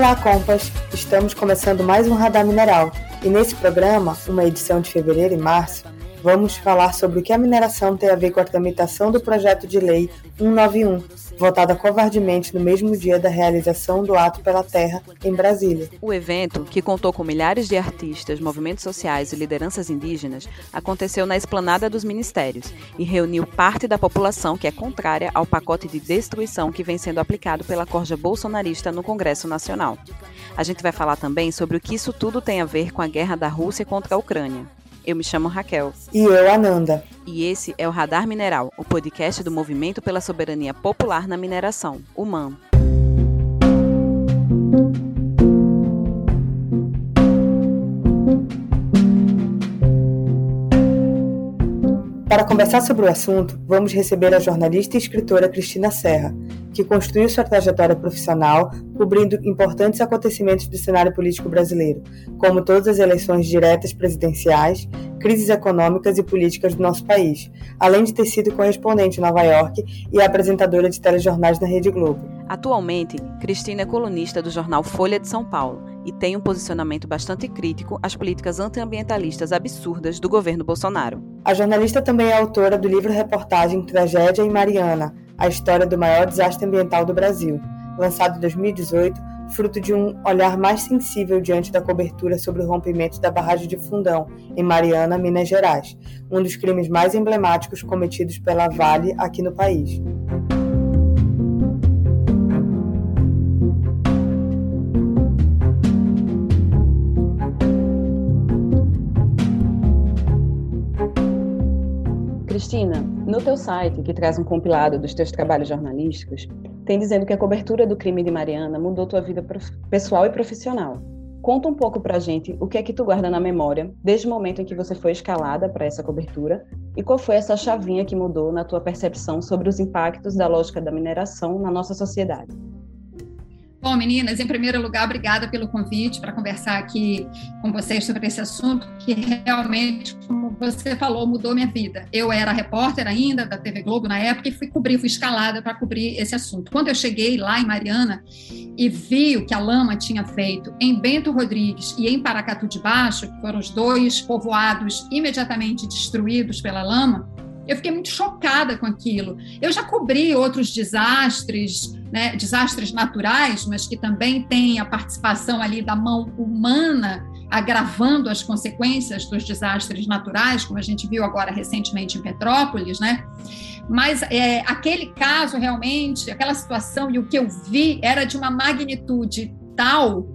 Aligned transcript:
Olá, 0.00 0.16
compas! 0.16 0.72
Estamos 0.94 1.34
começando 1.34 1.84
mais 1.84 2.08
um 2.08 2.14
Radar 2.14 2.42
Mineral 2.46 2.90
e 3.22 3.28
nesse 3.28 3.54
programa, 3.54 4.16
uma 4.26 4.46
edição 4.46 4.80
de 4.80 4.90
fevereiro 4.90 5.34
e 5.34 5.36
março, 5.36 5.84
vamos 6.22 6.56
falar 6.56 6.92
sobre 6.94 7.18
o 7.18 7.22
que 7.22 7.32
a 7.32 7.38
mineração 7.38 7.96
tem 7.96 8.10
a 8.10 8.16
ver 8.16 8.30
com 8.30 8.40
a 8.40 8.44
tramitação 8.44 9.10
do 9.10 9.20
projeto 9.20 9.66
de 9.66 9.78
lei 9.78 10.10
191, 10.38 11.02
votada 11.38 11.74
covardemente 11.74 12.54
no 12.54 12.60
mesmo 12.60 12.96
dia 12.96 13.18
da 13.18 13.28
realização 13.28 14.04
do 14.04 14.14
ato 14.14 14.40
pela 14.40 14.62
terra 14.62 15.02
em 15.24 15.32
Brasília. 15.32 15.88
O 16.00 16.12
evento, 16.12 16.64
que 16.64 16.82
contou 16.82 17.12
com 17.12 17.24
milhares 17.24 17.68
de 17.68 17.76
artistas, 17.76 18.40
movimentos 18.40 18.84
sociais 18.84 19.32
e 19.32 19.36
lideranças 19.36 19.90
indígenas, 19.90 20.48
aconteceu 20.72 21.26
na 21.26 21.36
esplanada 21.36 21.88
dos 21.88 22.04
ministérios 22.04 22.72
e 22.98 23.04
reuniu 23.04 23.46
parte 23.46 23.86
da 23.88 23.98
população 23.98 24.56
que 24.56 24.66
é 24.66 24.72
contrária 24.72 25.30
ao 25.34 25.46
pacote 25.46 25.88
de 25.88 25.98
destruição 25.98 26.70
que 26.70 26.82
vem 26.82 26.98
sendo 26.98 27.18
aplicado 27.18 27.64
pela 27.64 27.86
corja 27.86 28.16
bolsonarista 28.16 28.92
no 28.92 29.02
Congresso 29.02 29.48
Nacional. 29.48 29.98
A 30.56 30.62
gente 30.62 30.82
vai 30.82 30.92
falar 30.92 31.16
também 31.16 31.50
sobre 31.50 31.76
o 31.76 31.80
que 31.80 31.94
isso 31.94 32.12
tudo 32.12 32.40
tem 32.40 32.60
a 32.60 32.64
ver 32.64 32.92
com 32.92 33.00
a 33.00 33.06
guerra 33.06 33.36
da 33.36 33.48
Rússia 33.48 33.84
contra 33.84 34.14
a 34.14 34.18
Ucrânia. 34.18 34.79
Eu 35.06 35.16
me 35.16 35.24
chamo 35.24 35.48
Raquel. 35.48 35.92
E 36.12 36.20
eu, 36.20 36.52
Ananda. 36.52 37.04
E 37.26 37.44
esse 37.44 37.74
é 37.78 37.86
o 37.86 37.90
Radar 37.90 38.26
Mineral, 38.26 38.72
o 38.76 38.84
podcast 38.84 39.42
do 39.42 39.50
Movimento 39.50 40.02
pela 40.02 40.20
Soberania 40.20 40.74
Popular 40.74 41.28
na 41.28 41.36
Mineração, 41.36 42.00
o 42.14 42.24
MAN. 42.24 42.56
Para 52.30 52.44
conversar 52.44 52.80
sobre 52.82 53.04
o 53.04 53.08
assunto, 53.08 53.60
vamos 53.66 53.92
receber 53.92 54.32
a 54.32 54.38
jornalista 54.38 54.96
e 54.96 54.98
escritora 54.98 55.48
Cristina 55.48 55.90
Serra, 55.90 56.32
que 56.72 56.84
construiu 56.84 57.28
sua 57.28 57.42
trajetória 57.42 57.96
profissional 57.96 58.70
cobrindo 58.96 59.36
importantes 59.42 60.00
acontecimentos 60.00 60.68
do 60.68 60.78
cenário 60.78 61.12
político 61.12 61.48
brasileiro, 61.48 62.04
como 62.38 62.64
todas 62.64 62.86
as 62.86 63.00
eleições 63.00 63.48
diretas 63.48 63.92
presidenciais, 63.92 64.88
crises 65.18 65.48
econômicas 65.48 66.18
e 66.18 66.22
políticas 66.22 66.76
do 66.76 66.82
nosso 66.84 67.04
país, 67.04 67.50
além 67.80 68.04
de 68.04 68.14
ter 68.14 68.26
sido 68.26 68.52
correspondente 68.52 69.18
em 69.18 69.22
Nova 69.22 69.42
York 69.42 69.84
e 70.12 70.22
apresentadora 70.22 70.88
de 70.88 71.00
telejornais 71.00 71.58
na 71.58 71.66
Rede 71.66 71.90
Globo. 71.90 72.39
Atualmente, 72.50 73.16
Cristina 73.40 73.82
é 73.82 73.86
colunista 73.86 74.42
do 74.42 74.50
jornal 74.50 74.82
Folha 74.82 75.20
de 75.20 75.28
São 75.28 75.44
Paulo 75.44 75.84
e 76.04 76.10
tem 76.10 76.36
um 76.36 76.40
posicionamento 76.40 77.06
bastante 77.06 77.46
crítico 77.46 77.96
às 78.02 78.16
políticas 78.16 78.58
antiambientalistas 78.58 79.52
absurdas 79.52 80.18
do 80.18 80.28
governo 80.28 80.64
Bolsonaro. 80.64 81.22
A 81.44 81.54
jornalista 81.54 82.02
também 82.02 82.26
é 82.26 82.36
autora 82.36 82.76
do 82.76 82.88
livro-reportagem 82.88 83.86
Tragédia 83.86 84.42
em 84.42 84.50
Mariana, 84.50 85.14
a 85.38 85.46
história 85.46 85.86
do 85.86 85.96
maior 85.96 86.26
desastre 86.26 86.66
ambiental 86.66 87.04
do 87.04 87.14
Brasil, 87.14 87.60
lançado 87.96 88.38
em 88.38 88.40
2018, 88.40 89.20
fruto 89.50 89.80
de 89.80 89.94
um 89.94 90.20
olhar 90.26 90.58
mais 90.58 90.80
sensível 90.80 91.40
diante 91.40 91.70
da 91.70 91.80
cobertura 91.80 92.36
sobre 92.36 92.62
o 92.62 92.66
rompimento 92.66 93.20
da 93.20 93.30
barragem 93.30 93.68
de 93.68 93.76
Fundão, 93.76 94.26
em 94.56 94.62
Mariana, 94.64 95.16
Minas 95.16 95.48
Gerais, 95.48 95.96
um 96.28 96.42
dos 96.42 96.56
crimes 96.56 96.88
mais 96.88 97.14
emblemáticos 97.14 97.80
cometidos 97.82 98.40
pela 98.40 98.68
Vale 98.68 99.14
aqui 99.18 99.40
no 99.40 99.52
país. 99.52 100.00
Cristina, 112.70 113.00
no 113.26 113.42
teu 113.42 113.56
site, 113.56 114.00
que 114.00 114.14
traz 114.14 114.38
um 114.38 114.44
compilado 114.44 114.96
dos 114.96 115.12
teus 115.12 115.32
trabalhos 115.32 115.66
jornalísticos, 115.66 116.46
tem 116.86 117.00
dizendo 117.00 117.26
que 117.26 117.32
a 117.32 117.36
cobertura 117.36 117.84
do 117.84 117.96
crime 117.96 118.22
de 118.22 118.30
Mariana 118.30 118.78
mudou 118.78 119.08
tua 119.08 119.20
vida 119.20 119.44
pessoal 119.90 120.24
e 120.24 120.30
profissional. 120.30 121.02
Conta 121.42 121.66
um 121.66 121.74
pouco 121.74 122.00
pra 122.00 122.20
gente 122.20 122.56
o 122.60 122.68
que 122.68 122.78
é 122.78 122.82
que 122.84 122.92
tu 122.92 123.04
guarda 123.04 123.28
na 123.28 123.40
memória 123.40 123.92
desde 124.04 124.28
o 124.28 124.30
momento 124.30 124.62
em 124.62 124.64
que 124.64 124.76
você 124.76 124.94
foi 124.94 125.10
escalada 125.10 125.68
para 125.68 125.84
essa 125.84 126.00
cobertura 126.00 126.64
e 126.96 127.02
qual 127.02 127.18
foi 127.18 127.34
essa 127.34 127.56
chavinha 127.56 128.04
que 128.04 128.14
mudou 128.14 128.52
na 128.52 128.62
tua 128.62 128.80
percepção 128.80 129.42
sobre 129.42 129.68
os 129.68 129.80
impactos 129.80 130.36
da 130.36 130.46
lógica 130.46 130.80
da 130.80 130.92
mineração 130.92 131.58
na 131.58 131.72
nossa 131.72 131.92
sociedade. 131.92 132.56
Bom, 133.82 133.96
meninas, 133.96 134.38
em 134.38 134.46
primeiro 134.46 134.80
lugar, 134.80 135.06
obrigada 135.06 135.48
pelo 135.48 135.66
convite 135.66 136.20
para 136.20 136.32
conversar 136.32 136.78
aqui 136.78 137.26
com 137.62 137.72
vocês 137.72 138.04
sobre 138.04 138.26
esse 138.26 138.38
assunto 138.38 138.86
que 138.98 139.14
realmente, 139.14 140.14
como 140.26 140.50
você 140.60 140.94
falou, 140.94 141.26
mudou 141.26 141.54
minha 141.54 141.66
vida. 141.66 142.04
Eu 142.12 142.30
era 142.30 142.52
repórter 142.52 143.06
ainda 143.06 143.46
da 143.46 143.56
TV 143.56 143.82
Globo 143.82 144.06
na 144.06 144.18
época 144.18 144.50
e 144.50 144.52
fui 144.52 144.66
cobrir, 144.66 144.98
fui 144.98 145.06
escalada 145.06 145.62
para 145.62 145.72
cobrir 145.72 146.18
esse 146.18 146.34
assunto. 146.34 146.70
Quando 146.70 146.88
eu 146.88 146.94
cheguei 146.94 147.38
lá 147.38 147.58
em 147.58 147.64
Mariana 147.64 148.22
e 148.76 148.86
vi 148.90 149.38
o 149.38 149.46
que 149.46 149.54
a 149.54 149.58
lama 149.58 149.96
tinha 149.96 150.26
feito 150.26 150.74
em 150.78 151.00
Bento 151.00 151.32
Rodrigues 151.32 151.94
e 151.98 152.06
em 152.06 152.22
Paracatu 152.22 152.68
de 152.68 152.78
Baixo, 152.80 153.32
que 153.32 153.40
foram 153.40 153.58
os 153.58 153.70
dois 153.70 154.20
povoados 154.20 155.08
imediatamente 155.10 155.88
destruídos 155.88 156.60
pela 156.60 156.82
lama, 156.82 157.30
eu 157.66 157.76
fiquei 157.76 157.92
muito 157.92 158.10
chocada 158.10 158.76
com 158.76 158.84
aquilo. 158.84 159.38
Eu 159.62 159.72
já 159.72 159.84
cobri 159.84 160.34
outros 160.34 160.74
desastres, 160.74 161.98
né, 162.12 162.34
desastres 162.36 162.92
naturais, 162.92 163.66
mas 163.66 163.86
que 163.86 163.96
também 163.96 164.42
têm 164.42 164.80
a 164.80 164.84
participação 164.84 165.62
ali 165.62 165.82
da 165.82 165.94
mão 165.94 166.32
humana 166.36 167.24
agravando 167.50 168.30
as 168.30 168.42
consequências 168.42 169.28
dos 169.28 169.44
desastres 169.44 170.06
naturais, 170.06 170.64
como 170.64 170.78
a 170.78 170.82
gente 170.82 171.08
viu 171.08 171.24
agora 171.24 171.50
recentemente 171.50 172.16
em 172.16 172.22
Petrópolis, 172.22 173.00
né? 173.00 173.24
Mas 173.88 174.22
é, 174.22 174.60
aquele 174.60 175.06
caso 175.06 175.58
realmente, 175.58 176.30
aquela 176.30 176.54
situação 176.54 177.10
e 177.10 177.18
o 177.18 177.26
que 177.26 177.36
eu 177.36 177.48
vi 177.48 177.98
era 178.02 178.24
de 178.24 178.36
uma 178.36 178.50
magnitude 178.50 179.52
tal, 179.76 180.28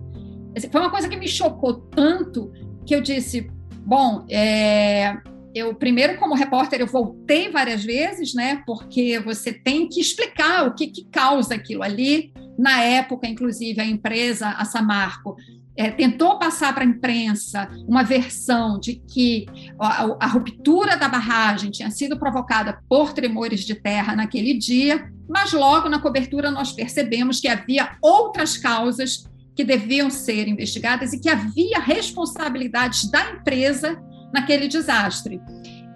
foi 0.70 0.82
uma 0.82 0.90
coisa 0.90 1.08
que 1.08 1.16
me 1.16 1.28
chocou 1.28 1.74
tanto 1.74 2.52
que 2.86 2.94
eu 2.94 3.02
disse, 3.02 3.50
bom, 3.86 4.26
é, 4.30 5.18
eu 5.56 5.74
primeiro 5.74 6.18
como 6.18 6.36
repórter 6.36 6.82
eu 6.82 6.88
voltei 6.88 7.50
várias 7.50 7.82
vezes, 7.82 8.34
né? 8.34 8.62
Porque 8.66 9.18
você 9.20 9.54
tem 9.54 9.88
que 9.88 10.02
explicar 10.02 10.68
o 10.68 10.76
que, 10.76 10.88
que 10.88 11.06
causa 11.06 11.56
aquilo 11.56 11.82
ali. 11.82 12.34
Na 12.60 12.82
época, 12.82 13.26
inclusive, 13.26 13.80
a 13.80 13.86
empresa, 13.86 14.50
a 14.50 14.66
Samarco, 14.66 15.38
é, 15.78 15.90
tentou 15.90 16.38
passar 16.38 16.74
para 16.74 16.84
a 16.84 16.88
imprensa 16.88 17.70
uma 17.88 18.04
versão 18.04 18.80
de 18.80 18.96
que 18.96 19.46
a, 19.80 20.26
a, 20.26 20.28
ruptura 20.28 20.98
da 20.98 21.08
barragem 21.08 21.72
tinha 21.72 21.90
sido 21.90 22.18
provocada 22.18 22.80
por 22.90 23.14
tremores 23.14 23.62
de 23.62 23.76
terra 23.76 24.16
naquele 24.16 24.54
dia, 24.54 25.10
mas 25.28 25.52
logo 25.52 25.90
na 25.90 26.00
cobertura 26.00 26.52
nós 26.52 26.72
percebemos 26.72 27.40
que 27.40 27.48
havia 27.48 27.98
outras 28.02 28.58
causas 28.58 29.26
que 29.54 29.64
deviam 29.64 30.10
ser 30.10 30.48
investigadas 30.48 31.14
e 31.14 31.20
que 31.20 31.30
havia 31.30 31.80
responsabilidades 31.80 33.10
da 33.10 33.32
empresa 33.32 34.02
naquele 34.36 34.68
desastre. 34.68 35.42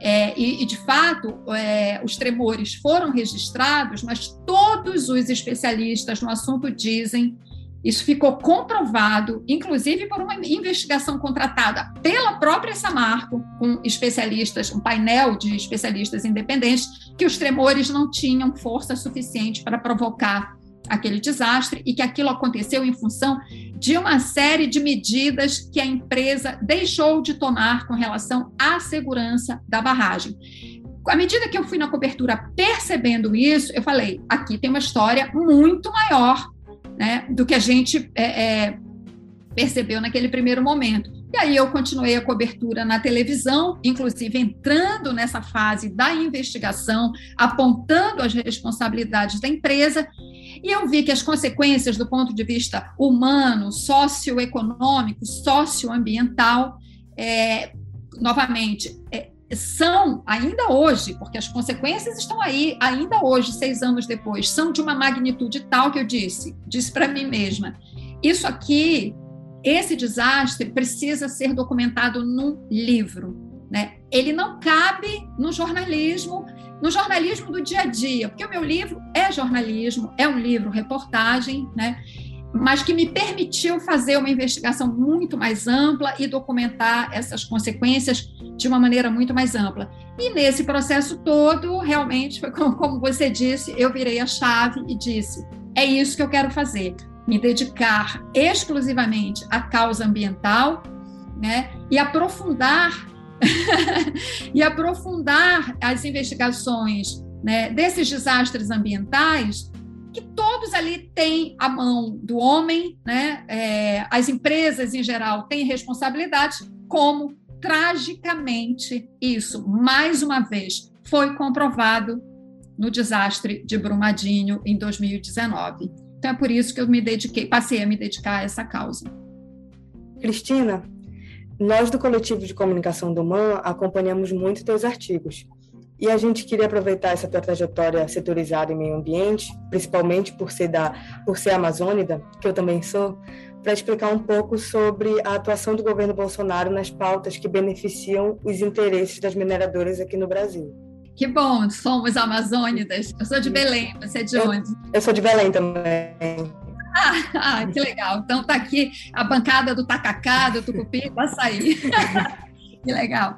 É, 0.02 0.34
e, 0.40 0.64
e, 0.64 0.66
de 0.66 0.78
fato, 0.78 1.38
é, 1.54 2.02
os 2.04 2.16
tremores 2.16 2.74
foram 2.76 3.12
registrados, 3.12 4.02
mas 4.02 4.30
todos 4.48 5.10
os 5.10 5.30
especialistas 5.30 6.22
no 6.22 6.30
assunto 6.30 6.72
dizem, 6.72 7.38
isso 7.84 8.04
ficou 8.04 8.38
comprovado, 8.38 9.44
inclusive 9.48 10.08
por 10.08 10.22
uma 10.22 10.36
investigação 10.36 11.18
contratada 11.20 11.94
pela 12.02 12.34
própria 12.34 12.76
Samarco, 12.76 13.44
com 13.58 13.82
especialistas, 13.84 14.74
um 14.74 14.80
painel 14.80 15.38
de 15.38 15.56
especialistas 15.56 16.24
independentes, 16.24 16.88
que 17.18 17.26
os 17.26 17.38
tremores 17.38 17.90
não 17.90 18.10
tinham 18.10 18.56
força 18.56 18.96
suficiente 18.96 19.64
para 19.64 19.78
provocar 19.78 20.59
aquele 20.90 21.20
desastre 21.20 21.82
e 21.86 21.94
que 21.94 22.02
aquilo 22.02 22.30
aconteceu 22.30 22.84
em 22.84 22.94
função 22.94 23.40
de 23.78 23.98
uma 23.98 24.20
série 24.20 24.68
de 24.68 24.80
medidas 24.80 25.60
que 25.72 25.80
a 25.80 25.86
empresa 25.86 26.60
deixou 26.62 27.22
de 27.22 27.36
tomar 27.36 27.88
com 27.88 27.94
relação 27.94 28.52
à 28.60 28.80
segurança 28.80 29.62
da 29.68 29.82
barragem. 29.82 30.38
À 31.08 31.16
medida 31.16 31.48
que 31.48 31.58
eu 31.58 31.64
fui 31.64 31.78
na 31.78 31.88
cobertura 31.88 32.52
percebendo 32.56 33.36
isso, 33.36 33.72
eu 33.74 33.82
falei: 33.82 34.22
aqui 34.28 34.58
tem 34.58 34.70
uma 34.70 34.80
história 34.80 35.32
muito 35.34 35.92
maior 35.92 36.50
né, 36.98 37.26
do 37.30 37.46
que 37.46 37.56
a 37.56 37.60
gente 37.60 38.12
é, 38.14 38.44
é, 38.44 38.80
percebeu 39.56 40.02
naquele 40.02 40.28
primeiro 40.28 40.62
momento. 40.62 41.20
E 41.32 41.38
aí 41.38 41.56
eu 41.56 41.70
continuei 41.70 42.16
a 42.16 42.22
cobertura 42.22 42.84
na 42.84 43.00
televisão, 43.00 43.80
inclusive 43.84 44.38
entrando 44.38 45.14
nessa 45.14 45.42
fase 45.42 45.88
da 45.88 46.14
investigação, 46.14 47.12
apontando 47.38 48.24
as 48.24 48.34
responsabilidades 48.34 49.40
da 49.40 49.48
empresa, 49.48 50.08
e 50.64 50.72
eu 50.72 50.88
vi 50.88 51.04
que 51.04 51.12
as 51.12 51.22
consequências 51.22 51.98
do 51.98 52.08
ponto 52.08 52.34
de 52.34 52.44
vista 52.44 52.94
humano, 52.98 53.72
socioeconômico, 53.72 55.26
socioambiental, 55.26 56.78
é, 57.18 57.74
novamente, 58.20 58.98
é, 59.12 59.30
são 59.56 60.22
ainda 60.26 60.72
hoje, 60.72 61.16
porque 61.18 61.38
as 61.38 61.48
consequências 61.48 62.20
estão 62.20 62.42
aí, 62.42 62.78
ainda 62.82 63.24
hoje, 63.24 63.52
seis 63.54 63.82
anos 63.82 64.06
depois, 64.06 64.50
são 64.50 64.72
de 64.72 64.82
uma 64.82 64.94
magnitude 64.94 65.62
tal 65.62 65.92
que 65.92 66.00
eu 66.00 66.06
disse, 66.06 66.56
disse 66.68 66.92
para 66.92 67.08
mim 67.08 67.26
mesma, 67.26 67.76
isso 68.22 68.46
aqui, 68.46 69.16
esse 69.64 69.96
desastre 69.96 70.70
precisa 70.72 71.28
ser 71.28 71.54
documentado 71.54 72.26
num 72.26 72.66
livro, 72.70 73.66
né? 73.72 73.98
Ele 74.12 74.34
não 74.34 74.60
cabe 74.60 75.28
no 75.38 75.52
jornalismo 75.52 76.46
no 76.82 76.90
jornalismo 76.90 77.52
do 77.52 77.62
dia 77.62 77.82
a 77.82 77.86
dia, 77.86 78.30
porque 78.30 78.46
o 78.46 78.50
meu 78.50 78.64
livro 78.64 79.02
é 79.14 79.32
jornalismo, 79.32 80.14
é 80.18 80.28
um 80.28 80.40
livro 80.40 80.70
reportagem, 80.70 81.70
né? 81.76 82.02
mas 82.54 82.82
que 82.82 82.94
me 82.94 83.08
permitiu 83.08 83.80
fazer 83.80 84.18
uma 84.18 84.30
investigação 84.30 84.88
muito 84.88 85.38
mais 85.38 85.68
ampla 85.68 86.16
e 86.18 86.28
documentar 86.28 87.10
essas 87.14 87.44
consequências 87.44 88.34
de 88.58 88.68
uma 88.68 88.80
maneira 88.80 89.12
muito 89.12 89.34
mais 89.34 89.56
ampla. 89.56 89.90
E 90.18 90.34
nesse 90.34 90.64
processo 90.64 91.18
todo, 91.20 91.78
realmente, 91.80 92.40
foi 92.40 92.52
como, 92.52 93.00
você 93.00 93.30
disse, 93.30 93.74
eu 93.78 93.94
virei 93.94 94.20
a 94.20 94.26
chave 94.26 94.84
e 94.88 94.98
disse: 94.98 95.46
é 95.76 95.86
isso 95.86 96.16
que 96.16 96.24
eu 96.24 96.30
quero 96.30 96.50
fazer, 96.50 96.96
me 97.28 97.40
dedicar 97.40 98.22
exclusivamente 98.34 99.46
à 99.50 99.62
causa 99.62 100.06
ambiental, 100.06 100.84
né, 101.42 101.72
e 101.90 101.98
aprofundar 101.98 103.08
e 104.54 104.62
aprofundar 104.62 105.78
as 105.82 106.06
investigações 106.06 107.24
né, 107.44 107.70
desses 107.70 108.10
desastres 108.10 108.70
ambientais 108.70 109.72
que 110.14 110.22
todos 110.22 110.74
ali 110.74 111.10
têm 111.14 111.56
a 111.60 111.70
mão 111.70 112.18
do 112.24 112.38
homem, 112.38 112.98
né? 113.06 113.44
É, 113.48 114.08
as 114.10 114.28
empresas 114.28 114.94
em 114.94 115.04
geral 115.04 115.44
têm 115.44 115.64
responsabilidade, 115.64 116.58
como 116.88 117.38
tragicamente 117.62 119.08
isso, 119.22 119.68
mais 119.68 120.24
uma 120.24 120.40
vez, 120.40 120.92
foi 121.04 121.36
comprovado 121.36 122.22
no 122.78 122.90
desastre 122.90 123.64
de 123.66 123.78
Brumadinho 123.78 124.62
em 124.66 124.78
2019. 124.78 125.92
Então 126.18 126.32
é 126.32 126.34
por 126.34 126.50
isso 126.50 126.74
que 126.74 126.82
eu 126.82 126.88
me 126.88 127.02
dediquei, 127.02 127.46
passei 127.46 127.84
a 127.84 127.86
me 127.86 127.98
dedicar 127.98 128.40
a 128.40 128.44
essa 128.44 128.64
causa. 128.64 129.12
Cristina, 130.20 130.84
nós 131.60 131.90
do 131.90 132.00
coletivo 132.00 132.40
de 132.40 132.54
comunicação 132.54 133.14
do 133.14 133.24
MAN 133.24 133.56
acompanhamos 133.64 134.32
muito 134.32 134.64
teus 134.64 134.86
artigos 134.86 135.46
e 136.00 136.10
a 136.10 136.16
gente 136.16 136.46
queria 136.46 136.66
aproveitar 136.66 137.10
essa 137.10 137.28
tua 137.28 137.42
trajetória 137.42 138.08
setorizada 138.08 138.72
em 138.72 138.78
meio 138.78 138.96
ambiente, 138.96 139.52
principalmente 139.70 140.32
por 140.32 140.52
ser 140.52 140.70
da 140.70 140.94
por 141.26 141.38
ser 141.38 141.52
amazônida, 141.52 142.24
que 142.40 142.48
eu 142.48 142.54
também 142.54 142.82
sou, 142.82 143.20
para 143.62 143.74
explicar 143.74 144.14
um 144.14 144.20
pouco 144.20 144.58
sobre 144.58 145.20
a 145.26 145.36
atuação 145.36 145.76
do 145.76 145.84
governo 145.84 146.14
Bolsonaro 146.14 146.72
nas 146.72 146.90
pautas 146.90 147.36
que 147.36 147.48
beneficiam 147.48 148.40
os 148.44 148.62
interesses 148.62 149.20
das 149.20 149.36
mineradoras 149.36 150.00
aqui 150.00 150.16
no 150.16 150.28
Brasil. 150.28 150.74
Que 151.16 151.28
bom, 151.28 151.70
somos 151.70 152.16
amazônidas. 152.16 153.14
Eu 153.20 153.26
sou 153.26 153.42
de 153.42 153.50
Belém, 153.50 153.94
você 154.02 154.20
é 154.20 154.24
de 154.24 154.38
eu, 154.38 154.50
onde? 154.50 154.70
Eu 154.94 155.02
sou 155.02 155.12
de 155.12 155.20
Belém 155.20 155.52
também. 155.52 156.16
Ah, 156.96 157.14
ah, 157.36 157.68
que 157.68 157.80
legal. 157.80 158.20
Então 158.20 158.44
tá 158.44 158.56
aqui 158.56 158.92
a 159.14 159.24
bancada 159.24 159.76
do 159.76 159.86
tacacá, 159.86 160.50
do 160.50 160.62
tucupi, 160.62 161.10
do 161.10 161.20
açaí. 161.20 161.76
que 162.84 162.92
legal. 162.92 163.36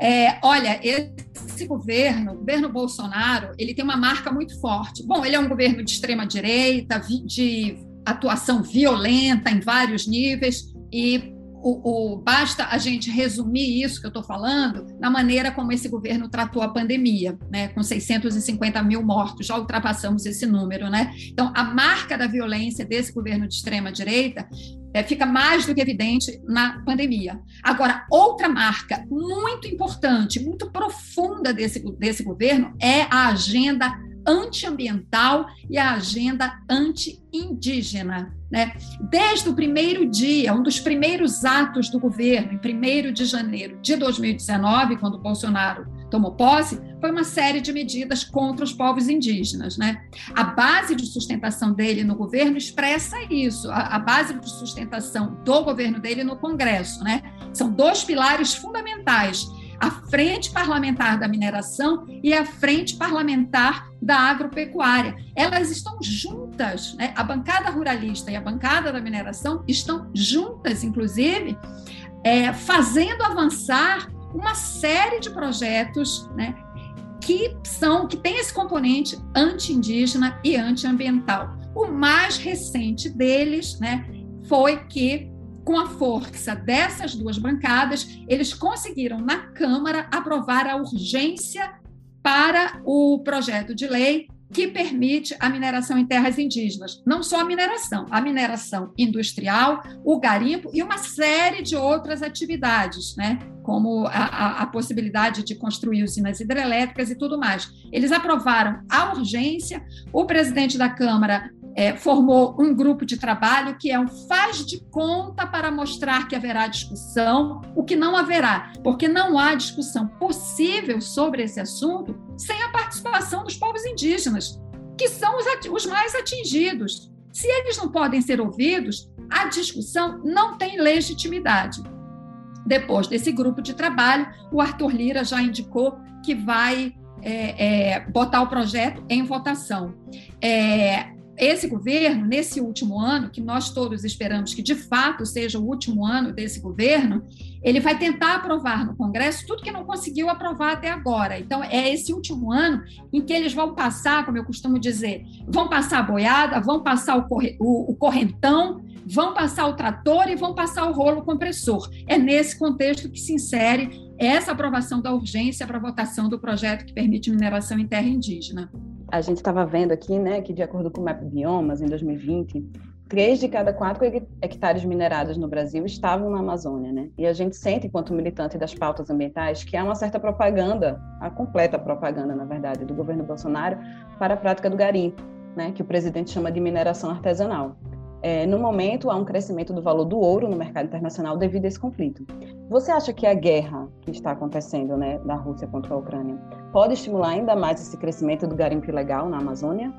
É, 0.00 0.38
olha, 0.42 0.80
esse 0.82 1.66
governo, 1.66 2.32
o 2.32 2.36
governo 2.36 2.70
Bolsonaro, 2.70 3.52
ele 3.58 3.74
tem 3.74 3.84
uma 3.84 3.98
marca 3.98 4.32
muito 4.32 4.58
forte. 4.60 5.06
Bom, 5.06 5.24
ele 5.24 5.36
é 5.36 5.38
um 5.38 5.48
governo 5.48 5.84
de 5.84 5.92
extrema 5.92 6.26
direita, 6.26 7.00
de 7.26 7.76
atuação 8.06 8.62
violenta 8.62 9.50
em 9.50 9.60
vários 9.60 10.06
níveis 10.06 10.72
e 10.90 11.34
o, 11.62 12.14
o, 12.14 12.16
basta 12.16 12.66
a 12.66 12.78
gente 12.78 13.10
resumir 13.10 13.82
isso 13.82 14.00
que 14.00 14.06
eu 14.06 14.10
estou 14.10 14.22
falando 14.22 14.86
na 14.98 15.10
maneira 15.10 15.50
como 15.50 15.72
esse 15.72 15.88
governo 15.88 16.28
tratou 16.28 16.62
a 16.62 16.68
pandemia, 16.68 17.38
né, 17.50 17.68
com 17.68 17.82
650 17.82 18.82
mil 18.82 19.02
mortos, 19.02 19.46
já 19.46 19.56
ultrapassamos 19.58 20.26
esse 20.26 20.46
número, 20.46 20.88
né? 20.88 21.12
Então, 21.30 21.52
a 21.54 21.64
marca 21.64 22.16
da 22.16 22.26
violência 22.26 22.84
desse 22.84 23.12
governo 23.12 23.46
de 23.46 23.54
extrema 23.54 23.92
direita 23.92 24.48
é, 24.92 25.02
fica 25.02 25.24
mais 25.24 25.66
do 25.66 25.74
que 25.74 25.80
evidente 25.80 26.40
na 26.46 26.82
pandemia. 26.84 27.40
Agora, 27.62 28.06
outra 28.10 28.48
marca 28.48 29.04
muito 29.08 29.68
importante, 29.68 30.40
muito 30.40 30.70
profunda 30.70 31.52
desse, 31.52 31.80
desse 31.96 32.22
governo 32.22 32.74
é 32.80 33.02
a 33.02 33.28
agenda 33.28 33.92
antiambiental 34.26 35.46
e 35.68 35.78
a 35.78 35.92
agenda 35.92 36.60
anti-indígena. 36.68 38.34
Né? 38.50 38.72
Desde 39.08 39.48
o 39.48 39.54
primeiro 39.54 40.04
dia, 40.06 40.52
um 40.52 40.62
dos 40.62 40.80
primeiros 40.80 41.44
atos 41.44 41.88
do 41.88 42.00
governo, 42.00 42.52
em 42.52 43.08
1 43.08 43.12
de 43.12 43.24
janeiro 43.24 43.78
de 43.80 43.94
2019, 43.94 44.96
quando 44.96 45.18
Bolsonaro 45.18 45.86
tomou 46.10 46.32
posse, 46.32 46.80
foi 47.00 47.12
uma 47.12 47.22
série 47.22 47.60
de 47.60 47.72
medidas 47.72 48.24
contra 48.24 48.64
os 48.64 48.72
povos 48.72 49.08
indígenas. 49.08 49.78
Né? 49.78 50.02
A 50.34 50.42
base 50.42 50.96
de 50.96 51.06
sustentação 51.06 51.72
dele 51.72 52.02
no 52.02 52.16
governo 52.16 52.58
expressa 52.58 53.16
isso, 53.30 53.70
a, 53.70 53.94
a 53.94 53.98
base 54.00 54.34
de 54.34 54.50
sustentação 54.50 55.38
do 55.44 55.62
governo 55.62 56.00
dele 56.00 56.24
no 56.24 56.36
Congresso. 56.36 57.04
Né? 57.04 57.22
São 57.54 57.70
dois 57.70 58.02
pilares 58.02 58.54
fundamentais 58.54 59.46
a 59.80 59.90
frente 59.90 60.50
parlamentar 60.50 61.18
da 61.18 61.26
mineração 61.26 62.04
e 62.22 62.34
a 62.34 62.44
frente 62.44 62.96
parlamentar 62.96 63.88
da 64.00 64.16
agropecuária. 64.16 65.16
Elas 65.34 65.70
estão 65.70 65.98
juntas, 66.02 66.94
né? 66.94 67.14
a 67.16 67.24
bancada 67.24 67.70
ruralista 67.70 68.30
e 68.30 68.36
a 68.36 68.40
bancada 68.40 68.92
da 68.92 69.00
mineração 69.00 69.64
estão 69.66 70.10
juntas, 70.14 70.84
inclusive, 70.84 71.56
é, 72.22 72.52
fazendo 72.52 73.22
avançar 73.22 74.10
uma 74.34 74.54
série 74.54 75.18
de 75.18 75.30
projetos 75.30 76.28
né, 76.36 76.54
que 77.20 77.56
são 77.64 78.06
que 78.06 78.16
tem 78.16 78.38
esse 78.38 78.52
componente 78.52 79.18
anti-indígena 79.34 80.38
e 80.44 80.56
antiambiental. 80.56 81.56
O 81.74 81.86
mais 81.86 82.36
recente 82.36 83.08
deles 83.08 83.78
né, 83.78 84.06
foi 84.44 84.84
que 84.84 85.30
com 85.64 85.78
a 85.78 85.88
força 85.88 86.54
dessas 86.54 87.14
duas 87.14 87.38
bancadas, 87.38 88.20
eles 88.28 88.54
conseguiram 88.54 89.18
na 89.18 89.38
Câmara 89.48 90.06
aprovar 90.10 90.66
a 90.66 90.76
urgência 90.76 91.72
para 92.22 92.80
o 92.84 93.20
projeto 93.24 93.74
de 93.74 93.86
lei 93.86 94.28
que 94.52 94.66
permite 94.66 95.34
a 95.38 95.48
mineração 95.48 95.96
em 95.96 96.04
terras 96.04 96.38
indígenas. 96.38 97.00
Não 97.06 97.22
só 97.22 97.40
a 97.40 97.44
mineração, 97.44 98.06
a 98.10 98.20
mineração 98.20 98.92
industrial, 98.98 99.80
o 100.04 100.18
garimpo 100.18 100.70
e 100.74 100.82
uma 100.82 100.98
série 100.98 101.62
de 101.62 101.76
outras 101.76 102.20
atividades, 102.20 103.14
né? 103.16 103.38
como 103.62 104.06
a, 104.06 104.10
a, 104.10 104.62
a 104.62 104.66
possibilidade 104.66 105.44
de 105.44 105.54
construir 105.54 106.02
usinas 106.02 106.40
hidrelétricas 106.40 107.10
e 107.10 107.14
tudo 107.14 107.38
mais. 107.38 107.70
Eles 107.92 108.10
aprovaram 108.10 108.82
a 108.88 109.12
urgência, 109.12 109.84
o 110.12 110.24
presidente 110.24 110.76
da 110.76 110.88
Câmara 110.88 111.52
é, 111.74 111.96
formou 111.96 112.56
um 112.58 112.74
grupo 112.74 113.04
de 113.06 113.16
trabalho 113.16 113.76
que 113.78 113.90
é 113.90 113.98
um 113.98 114.08
faz 114.08 114.64
de 114.64 114.80
conta 114.90 115.46
para 115.46 115.70
mostrar 115.70 116.28
que 116.28 116.34
haverá 116.34 116.66
discussão, 116.66 117.60
o 117.74 117.84
que 117.84 117.96
não 117.96 118.16
haverá, 118.16 118.72
porque 118.82 119.08
não 119.08 119.38
há 119.38 119.54
discussão 119.54 120.06
possível 120.06 121.00
sobre 121.00 121.42
esse 121.42 121.60
assunto 121.60 122.18
sem 122.36 122.60
a 122.62 122.70
participação 122.70 123.44
dos 123.44 123.56
povos 123.56 123.84
indígenas, 123.84 124.60
que 124.98 125.08
são 125.08 125.36
os, 125.36 125.44
os 125.70 125.86
mais 125.86 126.14
atingidos. 126.14 127.10
Se 127.32 127.46
eles 127.46 127.76
não 127.76 127.90
podem 127.90 128.20
ser 128.20 128.40
ouvidos, 128.40 129.08
a 129.30 129.46
discussão 129.46 130.20
não 130.24 130.58
tem 130.58 130.80
legitimidade. 130.80 131.82
Depois 132.66 133.06
desse 133.06 133.32
grupo 133.32 133.62
de 133.62 133.74
trabalho, 133.74 134.28
o 134.52 134.60
Arthur 134.60 134.90
Lira 134.90 135.24
já 135.24 135.40
indicou 135.40 135.98
que 136.24 136.34
vai 136.34 136.92
é, 137.22 137.92
é, 137.92 138.00
botar 138.00 138.42
o 138.42 138.48
projeto 138.48 139.02
em 139.08 139.24
votação. 139.24 139.94
É, 140.40 141.19
esse 141.40 141.66
governo, 141.66 142.26
nesse 142.26 142.60
último 142.60 143.00
ano, 143.00 143.30
que 143.30 143.40
nós 143.40 143.70
todos 143.70 144.04
esperamos 144.04 144.52
que 144.52 144.62
de 144.62 144.74
fato 144.74 145.24
seja 145.24 145.58
o 145.58 145.66
último 145.66 146.04
ano 146.06 146.32
desse 146.32 146.60
governo, 146.60 147.26
ele 147.62 147.80
vai 147.80 147.98
tentar 147.98 148.34
aprovar 148.34 148.84
no 148.84 148.94
Congresso 148.94 149.46
tudo 149.46 149.62
que 149.62 149.72
não 149.72 149.86
conseguiu 149.86 150.28
aprovar 150.28 150.74
até 150.74 150.90
agora. 150.90 151.38
Então, 151.38 151.64
é 151.64 151.92
esse 151.92 152.12
último 152.12 152.52
ano 152.52 152.82
em 153.10 153.22
que 153.22 153.32
eles 153.32 153.54
vão 153.54 153.74
passar, 153.74 154.26
como 154.26 154.36
eu 154.36 154.44
costumo 154.44 154.78
dizer, 154.78 155.24
vão 155.48 155.66
passar 155.66 156.00
a 156.00 156.02
boiada, 156.02 156.60
vão 156.60 156.82
passar 156.82 157.16
o, 157.16 157.26
corre, 157.26 157.56
o, 157.58 157.90
o 157.90 157.96
correntão, 157.96 158.84
vão 159.06 159.32
passar 159.32 159.66
o 159.66 159.74
trator 159.74 160.28
e 160.28 160.36
vão 160.36 160.54
passar 160.54 160.90
o 160.90 160.92
rolo 160.92 161.22
compressor. 161.22 161.88
É 162.06 162.18
nesse 162.18 162.58
contexto 162.58 163.08
que 163.08 163.18
se 163.18 163.32
insere 163.32 163.90
essa 164.18 164.52
aprovação 164.52 165.00
da 165.00 165.14
urgência 165.14 165.66
para 165.66 165.78
votação 165.78 166.28
do 166.28 166.38
projeto 166.38 166.84
que 166.84 166.92
permite 166.92 167.30
mineração 167.30 167.78
em 167.78 167.86
terra 167.86 168.06
indígena 168.06 168.70
a 169.10 169.20
gente 169.20 169.38
estava 169.38 169.66
vendo 169.66 169.92
aqui, 169.92 170.18
né, 170.18 170.40
que 170.40 170.52
de 170.52 170.62
acordo 170.62 170.90
com 170.90 171.00
o 171.00 171.04
Map 171.04 171.22
Biomas, 171.22 171.80
em 171.80 171.86
2020, 171.86 172.64
três 173.08 173.40
de 173.40 173.48
cada 173.48 173.72
quatro 173.72 174.04
hectares 174.40 174.84
minerados 174.84 175.36
no 175.36 175.48
Brasil 175.48 175.84
estavam 175.84 176.30
na 176.30 176.38
Amazônia, 176.38 176.92
né? 176.92 177.10
E 177.18 177.26
a 177.26 177.32
gente 177.32 177.56
sente, 177.56 177.88
enquanto 177.88 178.14
militante 178.14 178.56
das 178.56 178.72
pautas 178.72 179.10
ambientais, 179.10 179.64
que 179.64 179.76
há 179.76 179.82
uma 179.82 179.96
certa 179.96 180.20
propaganda, 180.20 181.00
a 181.20 181.28
completa 181.28 181.76
propaganda, 181.76 182.36
na 182.36 182.44
verdade, 182.44 182.84
do 182.84 182.94
governo 182.94 183.24
Bolsonaro 183.24 183.78
para 184.18 184.34
a 184.34 184.36
prática 184.36 184.70
do 184.70 184.76
garimpo, 184.76 185.20
né, 185.56 185.72
que 185.72 185.82
o 185.82 185.84
presidente 185.84 186.30
chama 186.30 186.52
de 186.52 186.60
mineração 186.60 187.10
artesanal. 187.10 187.76
É, 188.22 188.46
no 188.46 188.58
momento, 188.58 189.10
há 189.10 189.16
um 189.16 189.24
crescimento 189.24 189.72
do 189.72 189.80
valor 189.80 190.04
do 190.04 190.18
ouro 190.18 190.48
no 190.48 190.56
mercado 190.56 190.86
internacional 190.86 191.38
devido 191.38 191.64
a 191.64 191.68
esse 191.68 191.80
conflito. 191.80 192.26
Você 192.68 192.90
acha 192.90 193.12
que 193.12 193.26
a 193.26 193.32
guerra 193.32 193.88
que 194.02 194.10
está 194.10 194.32
acontecendo 194.32 194.96
né, 194.96 195.18
da 195.20 195.34
Rússia 195.34 195.66
contra 195.66 195.94
a 195.94 195.96
Ucrânia 195.96 196.36
pode 196.72 196.94
estimular 196.94 197.30
ainda 197.30 197.56
mais 197.56 197.80
esse 197.80 197.96
crescimento 197.96 198.46
do 198.46 198.54
garimpo 198.54 198.90
ilegal 198.90 199.28
na 199.28 199.38
Amazônia? 199.38 199.92